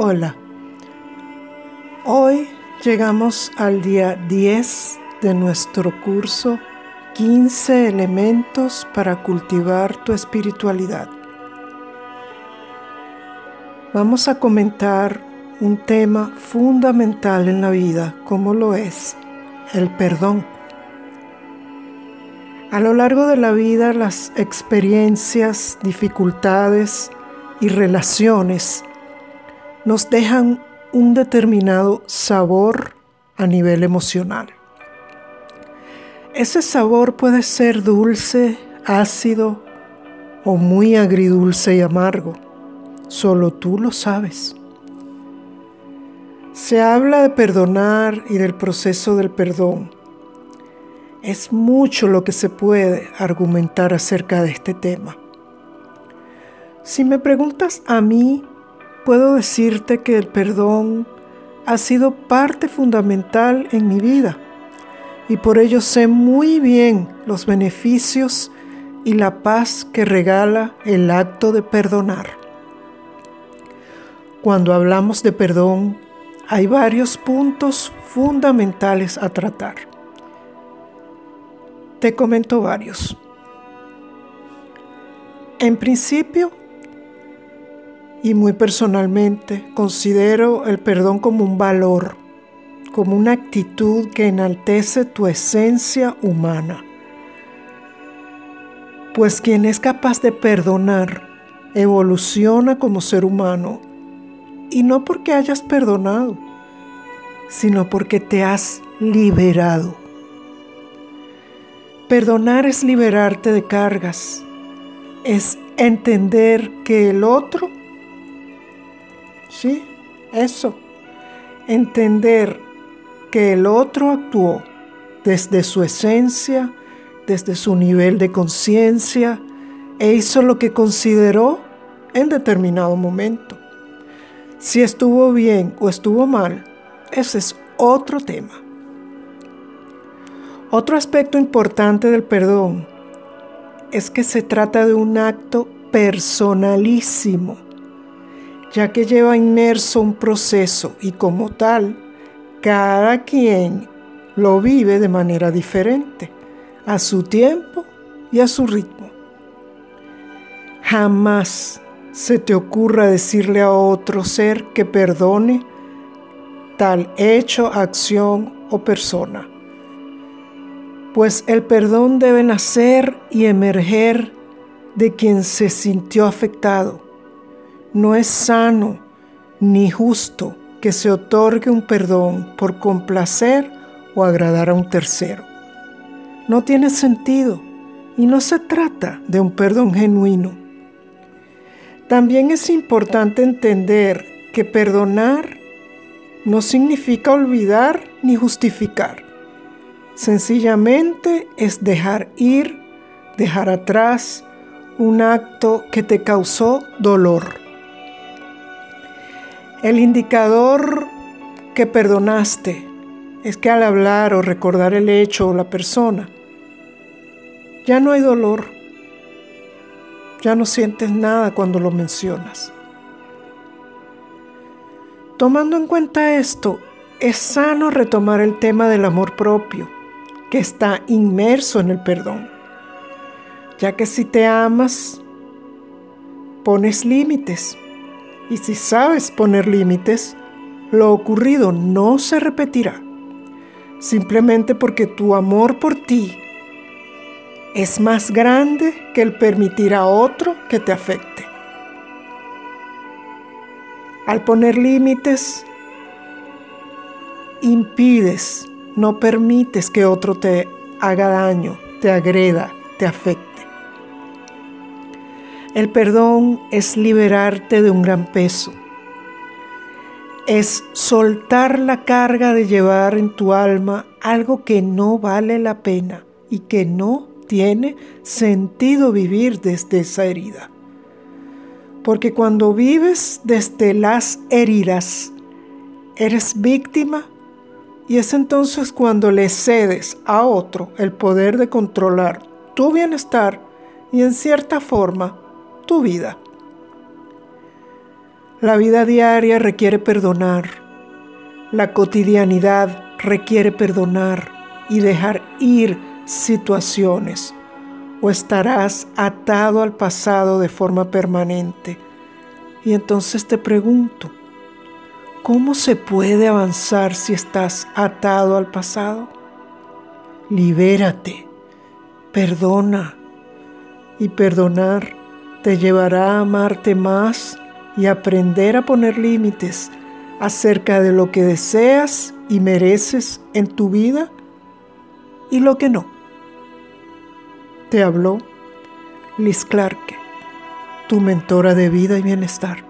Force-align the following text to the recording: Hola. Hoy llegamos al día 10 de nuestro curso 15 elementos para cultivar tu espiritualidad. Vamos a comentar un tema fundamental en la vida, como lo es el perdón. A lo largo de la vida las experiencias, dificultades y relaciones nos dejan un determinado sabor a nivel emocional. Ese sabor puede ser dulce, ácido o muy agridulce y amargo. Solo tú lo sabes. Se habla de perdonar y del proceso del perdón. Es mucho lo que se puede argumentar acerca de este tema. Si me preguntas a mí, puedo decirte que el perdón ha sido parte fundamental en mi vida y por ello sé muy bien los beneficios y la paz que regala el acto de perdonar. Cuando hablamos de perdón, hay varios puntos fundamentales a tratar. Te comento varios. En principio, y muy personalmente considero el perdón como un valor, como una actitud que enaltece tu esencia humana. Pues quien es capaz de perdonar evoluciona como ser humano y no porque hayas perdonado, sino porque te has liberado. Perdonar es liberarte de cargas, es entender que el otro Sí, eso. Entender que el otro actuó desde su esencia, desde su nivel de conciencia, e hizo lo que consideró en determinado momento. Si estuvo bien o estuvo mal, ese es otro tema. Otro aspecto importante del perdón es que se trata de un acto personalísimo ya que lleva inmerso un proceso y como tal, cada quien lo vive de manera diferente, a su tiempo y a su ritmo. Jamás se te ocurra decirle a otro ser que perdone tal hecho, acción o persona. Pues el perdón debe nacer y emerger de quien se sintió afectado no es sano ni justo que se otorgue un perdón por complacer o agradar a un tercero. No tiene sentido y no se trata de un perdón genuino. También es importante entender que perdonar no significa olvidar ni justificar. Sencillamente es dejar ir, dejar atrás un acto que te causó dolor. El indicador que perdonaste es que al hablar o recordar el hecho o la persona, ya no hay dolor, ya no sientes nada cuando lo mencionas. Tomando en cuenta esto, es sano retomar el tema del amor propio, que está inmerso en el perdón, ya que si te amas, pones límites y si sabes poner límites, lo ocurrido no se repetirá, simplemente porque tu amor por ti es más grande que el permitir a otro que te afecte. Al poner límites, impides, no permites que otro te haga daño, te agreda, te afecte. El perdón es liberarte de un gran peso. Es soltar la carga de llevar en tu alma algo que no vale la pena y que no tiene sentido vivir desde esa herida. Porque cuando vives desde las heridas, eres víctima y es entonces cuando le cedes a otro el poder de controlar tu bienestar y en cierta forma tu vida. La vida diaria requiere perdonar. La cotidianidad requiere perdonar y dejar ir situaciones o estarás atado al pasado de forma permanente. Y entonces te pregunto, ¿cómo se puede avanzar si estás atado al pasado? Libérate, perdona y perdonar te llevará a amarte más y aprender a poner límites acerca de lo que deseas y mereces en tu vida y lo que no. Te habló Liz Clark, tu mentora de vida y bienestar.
Hola. 0.00 0.36
Hoy 2.04 2.48
llegamos 2.84 3.50
al 3.56 3.82
día 3.82 4.14
10 4.28 5.00
de 5.22 5.34
nuestro 5.34 5.92
curso 6.02 6.60
15 7.14 7.88
elementos 7.88 8.86
para 8.94 9.24
cultivar 9.24 9.96
tu 10.04 10.12
espiritualidad. 10.12 11.08
Vamos 13.92 14.28
a 14.28 14.38
comentar 14.38 15.20
un 15.58 15.78
tema 15.78 16.32
fundamental 16.36 17.48
en 17.48 17.60
la 17.60 17.70
vida, 17.70 18.14
como 18.24 18.54
lo 18.54 18.76
es 18.76 19.16
el 19.72 19.90
perdón. 19.96 20.46
A 22.70 22.78
lo 22.78 22.94
largo 22.94 23.26
de 23.26 23.36
la 23.36 23.50
vida 23.50 23.92
las 23.92 24.30
experiencias, 24.36 25.76
dificultades 25.82 27.10
y 27.60 27.68
relaciones 27.68 28.84
nos 29.84 30.10
dejan 30.10 30.62
un 30.92 31.14
determinado 31.14 32.02
sabor 32.06 32.94
a 33.36 33.46
nivel 33.46 33.82
emocional. 33.84 34.48
Ese 36.34 36.62
sabor 36.62 37.16
puede 37.16 37.42
ser 37.42 37.82
dulce, 37.82 38.58
ácido 38.84 39.62
o 40.44 40.56
muy 40.56 40.96
agridulce 40.96 41.76
y 41.76 41.80
amargo. 41.80 42.34
Solo 43.08 43.52
tú 43.52 43.78
lo 43.78 43.90
sabes. 43.90 44.54
Se 46.52 46.80
habla 46.82 47.22
de 47.22 47.30
perdonar 47.30 48.24
y 48.28 48.38
del 48.38 48.54
proceso 48.54 49.16
del 49.16 49.30
perdón. 49.30 49.90
Es 51.22 51.52
mucho 51.52 52.08
lo 52.08 52.24
que 52.24 52.32
se 52.32 52.48
puede 52.48 53.08
argumentar 53.18 53.92
acerca 53.94 54.42
de 54.42 54.50
este 54.50 54.74
tema. 54.74 55.16
Si 56.82 57.04
me 57.04 57.18
preguntas 57.18 57.82
a 57.86 58.00
mí, 58.00 58.44
puedo 59.08 59.36
decirte 59.36 60.02
que 60.02 60.18
el 60.18 60.26
perdón 60.26 61.06
ha 61.64 61.78
sido 61.78 62.10
parte 62.10 62.68
fundamental 62.68 63.66
en 63.72 63.88
mi 63.88 64.00
vida 64.00 64.36
y 65.30 65.38
por 65.38 65.58
ello 65.58 65.80
sé 65.80 66.06
muy 66.06 66.60
bien 66.60 67.08
los 67.24 67.46
beneficios 67.46 68.52
y 69.06 69.14
la 69.14 69.42
paz 69.42 69.86
que 69.94 70.04
regala 70.04 70.74
el 70.84 71.10
acto 71.10 71.52
de 71.52 71.62
perdonar. 71.62 72.32
Cuando 74.42 74.74
hablamos 74.74 75.22
de 75.22 75.32
perdón, 75.32 75.96
hay 76.46 76.66
varios 76.66 77.16
puntos 77.16 77.90
fundamentales 78.08 79.16
a 79.16 79.30
tratar. 79.30 79.76
Te 81.98 82.14
comento 82.14 82.60
varios. 82.60 83.16
En 85.60 85.78
principio, 85.78 86.57
y 88.22 88.34
muy 88.34 88.52
personalmente 88.52 89.64
considero 89.74 90.66
el 90.66 90.78
perdón 90.78 91.18
como 91.18 91.44
un 91.44 91.58
valor, 91.58 92.16
como 92.92 93.16
una 93.16 93.32
actitud 93.32 94.08
que 94.10 94.26
enaltece 94.26 95.04
tu 95.04 95.26
esencia 95.26 96.16
humana. 96.22 96.84
Pues 99.14 99.40
quien 99.40 99.64
es 99.64 99.80
capaz 99.80 100.20
de 100.20 100.32
perdonar 100.32 101.28
evoluciona 101.74 102.78
como 102.78 103.00
ser 103.00 103.24
humano 103.24 103.80
y 104.70 104.82
no 104.82 105.04
porque 105.04 105.32
hayas 105.32 105.62
perdonado, 105.62 106.36
sino 107.48 107.88
porque 107.88 108.20
te 108.20 108.42
has 108.42 108.82
liberado. 109.00 109.96
Perdonar 112.08 112.66
es 112.66 112.84
liberarte 112.84 113.52
de 113.52 113.62
cargas, 113.64 114.42
es 115.24 115.58
entender 115.76 116.70
que 116.84 117.10
el 117.10 117.22
otro 117.22 117.77
Sí, 119.60 119.82
eso. 120.32 120.72
Entender 121.66 122.60
que 123.32 123.54
el 123.54 123.66
otro 123.66 124.12
actuó 124.12 124.62
desde 125.24 125.64
su 125.64 125.82
esencia, 125.82 126.72
desde 127.26 127.56
su 127.56 127.74
nivel 127.74 128.18
de 128.18 128.30
conciencia, 128.30 129.40
e 129.98 130.14
hizo 130.14 130.42
lo 130.42 130.60
que 130.60 130.72
consideró 130.72 131.58
en 132.14 132.28
determinado 132.28 132.94
momento. 132.94 133.58
Si 134.60 134.80
estuvo 134.80 135.32
bien 135.32 135.74
o 135.80 135.88
estuvo 135.88 136.24
mal, 136.28 136.64
ese 137.10 137.38
es 137.38 137.56
otro 137.78 138.20
tema. 138.20 138.62
Otro 140.70 140.96
aspecto 140.96 141.36
importante 141.36 142.12
del 142.12 142.22
perdón 142.22 142.86
es 143.90 144.08
que 144.08 144.22
se 144.22 144.40
trata 144.42 144.86
de 144.86 144.94
un 144.94 145.18
acto 145.18 145.66
personalísimo 145.90 147.67
ya 148.72 148.92
que 148.92 149.06
lleva 149.06 149.36
inmerso 149.36 150.00
un 150.00 150.14
proceso 150.14 150.96
y 151.00 151.12
como 151.12 151.50
tal, 151.50 151.96
cada 152.60 153.24
quien 153.24 153.88
lo 154.36 154.60
vive 154.60 154.98
de 154.98 155.08
manera 155.08 155.50
diferente, 155.50 156.30
a 156.86 156.98
su 156.98 157.22
tiempo 157.22 157.84
y 158.30 158.40
a 158.40 158.48
su 158.48 158.66
ritmo. 158.66 159.10
Jamás 160.82 161.80
se 162.12 162.38
te 162.38 162.54
ocurra 162.54 163.06
decirle 163.06 163.60
a 163.60 163.70
otro 163.70 164.24
ser 164.24 164.64
que 164.74 164.84
perdone 164.84 165.64
tal 166.76 167.12
hecho, 167.16 167.66
acción 167.66 168.54
o 168.70 168.84
persona. 168.84 169.48
Pues 171.14 171.42
el 171.46 171.62
perdón 171.62 172.18
debe 172.18 172.42
nacer 172.42 173.18
y 173.30 173.46
emerger 173.46 174.32
de 174.94 175.14
quien 175.14 175.42
se 175.42 175.68
sintió 175.68 176.26
afectado 176.26 177.07
no 177.92 178.14
es 178.14 178.26
sano 178.26 178.98
ni 179.60 179.90
justo 179.90 180.56
que 180.80 180.92
se 180.92 181.10
otorgue 181.10 181.70
un 181.70 181.82
perdón 181.82 182.54
por 182.56 182.78
complacer 182.78 183.70
o 184.14 184.24
agradar 184.24 184.70
a 184.70 184.74
un 184.74 184.88
tercero. 184.88 185.44
No 186.48 186.64
tiene 186.64 186.90
sentido 186.90 187.60
y 188.16 188.26
no 188.26 188.40
se 188.40 188.58
trata 188.58 189.20
de 189.26 189.40
un 189.40 189.52
perdón 189.52 189.94
genuino. 189.94 190.52
También 192.08 192.50
es 192.50 192.70
importante 192.70 193.42
entender 193.42 194.24
que 194.52 194.64
perdonar 194.64 195.56
no 196.44 196.62
significa 196.62 197.32
olvidar 197.32 198.04
ni 198.22 198.34
justificar. 198.36 199.22
Sencillamente 200.14 201.46
es 201.56 201.84
dejar 201.84 202.28
ir, 202.36 202.80
dejar 203.36 203.68
atrás 203.68 204.44
un 204.98 205.20
acto 205.22 205.84
que 205.92 206.02
te 206.02 206.22
causó 206.22 206.82
dolor. 206.98 207.67
El 209.82 210.00
indicador 210.00 211.06
que 211.76 211.86
perdonaste 211.86 212.84
es 213.44 213.56
que 213.56 213.70
al 213.70 213.84
hablar 213.84 214.34
o 214.34 214.42
recordar 214.42 214.92
el 214.92 215.08
hecho 215.08 215.50
o 215.50 215.54
la 215.54 215.70
persona, 215.70 216.28
ya 217.86 218.00
no 218.00 218.10
hay 218.10 218.20
dolor, 218.20 218.64
ya 220.42 220.56
no 220.56 220.66
sientes 220.66 221.12
nada 221.12 221.52
cuando 221.54 221.78
lo 221.78 221.92
mencionas. 221.92 222.72
Tomando 225.36 225.76
en 225.76 225.86
cuenta 225.86 226.34
esto, 226.34 226.80
es 227.20 227.36
sano 227.36 227.90
retomar 227.90 228.40
el 228.40 228.58
tema 228.58 228.88
del 228.88 229.04
amor 229.04 229.36
propio, 229.36 229.88
que 230.50 230.58
está 230.58 231.02
inmerso 231.06 231.78
en 231.78 231.90
el 231.90 232.02
perdón, 232.02 232.50
ya 233.78 233.92
que 233.92 234.06
si 234.06 234.24
te 234.24 234.44
amas, 234.44 235.22
pones 236.64 237.04
límites 237.04 237.78
y 238.50 238.56
si 238.56 238.74
sabes 238.74 239.30
poner 239.30 239.66
límites, 239.66 240.36
lo 240.90 241.12
ocurrido 241.12 241.72
no 241.72 242.18
se 242.18 242.40
repetirá, 242.40 243.02
simplemente 243.98 244.74
porque 244.74 245.06
tu 245.06 245.34
amor 245.34 245.78
por 245.78 245.94
ti 245.94 246.38
es 247.74 248.00
más 248.00 248.30
grande 248.30 248.94
que 249.14 249.22
el 249.22 249.34
permitir 249.36 249.94
a 249.94 250.06
otro 250.06 250.54
que 250.68 250.80
te 250.80 250.92
afecte. 250.92 251.46
Al 254.26 254.44
poner 254.44 254.76
límites, 254.76 255.64
impides, 257.60 258.68
no 258.96 259.18
permites 259.18 259.90
que 259.90 260.04
otro 260.04 260.34
te 260.34 260.68
haga 261.00 261.28
daño, 261.28 261.78
te 262.00 262.10
agreda, 262.10 262.72
te 262.98 263.06
afecte. 263.06 263.47
El 265.74 265.90
perdón 265.90 266.60
es 266.70 266.96
liberarte 266.96 267.82
de 267.82 267.90
un 267.90 268.00
gran 268.00 268.32
peso. 268.32 268.72
Es 270.46 270.82
soltar 270.94 271.78
la 271.78 272.06
carga 272.06 272.54
de 272.54 272.66
llevar 272.66 273.18
en 273.18 273.36
tu 273.36 273.52
alma 273.52 274.06
algo 274.22 274.64
que 274.64 274.80
no 274.80 275.18
vale 275.18 275.58
la 275.58 275.82
pena 275.82 276.24
y 276.48 276.60
que 276.60 276.86
no 276.86 277.28
tiene 277.46 277.96
sentido 278.22 279.12
vivir 279.12 279.60
desde 279.60 280.00
esa 280.00 280.24
herida. 280.24 280.70
Porque 282.02 282.32
cuando 282.32 282.72
vives 282.72 283.42
desde 283.44 283.92
las 283.92 284.40
heridas, 284.48 285.32
eres 286.16 286.60
víctima 286.62 287.26
y 288.08 288.16
es 288.16 288.32
entonces 288.32 288.90
cuando 288.90 289.30
le 289.30 289.50
cedes 289.50 290.16
a 290.24 290.44
otro 290.44 290.88
el 290.96 291.12
poder 291.12 291.58
de 291.58 291.68
controlar 291.68 292.42
tu 292.74 292.90
bienestar 292.90 293.60
y 294.12 294.22
en 294.22 294.32
cierta 294.32 294.80
forma 294.80 295.47
tu 295.88 296.02
vida. 296.02 296.36
La 298.60 298.76
vida 298.76 299.04
diaria 299.04 299.58
requiere 299.58 299.98
perdonar. 299.98 300.68
La 301.72 301.92
cotidianidad 301.92 303.04
requiere 303.18 303.72
perdonar 303.72 304.52
y 304.90 305.00
dejar 305.00 305.42
ir 305.58 305.98
situaciones 306.26 307.54
o 308.20 308.30
estarás 308.30 309.08
atado 309.16 309.82
al 309.82 309.96
pasado 309.96 310.60
de 310.60 310.68
forma 310.68 311.10
permanente. 311.10 311.98
Y 312.84 312.92
entonces 312.92 313.46
te 313.46 313.56
pregunto, 313.56 314.30
¿cómo 315.42 315.74
se 315.74 315.96
puede 315.96 316.48
avanzar 316.48 317.14
si 317.14 317.32
estás 317.32 317.88
atado 317.94 318.56
al 318.56 318.70
pasado? 318.70 319.28
Libérate, 320.50 321.48
perdona 322.32 323.14
y 324.18 324.28
perdonar 324.28 325.17
te 325.68 325.76
llevará 325.76 326.32
a 326.32 326.40
amarte 326.40 326.94
más 326.94 327.58
y 327.94 328.06
aprender 328.06 328.74
a 328.74 328.86
poner 328.86 329.18
límites 329.18 329.90
acerca 330.40 331.02
de 331.02 331.12
lo 331.12 331.30
que 331.30 331.42
deseas 331.42 332.32
y 332.48 332.58
mereces 332.58 333.42
en 333.52 333.66
tu 333.66 333.90
vida 333.90 334.32
y 335.50 335.60
lo 335.60 335.76
que 335.76 335.90
no. 335.90 336.06
Te 337.90 338.02
habló 338.02 338.38
Liz 339.36 339.66
Clark, 339.66 339.98
tu 341.06 341.20
mentora 341.20 341.74
de 341.74 341.90
vida 341.90 342.16
y 342.16 342.22
bienestar. 342.22 342.87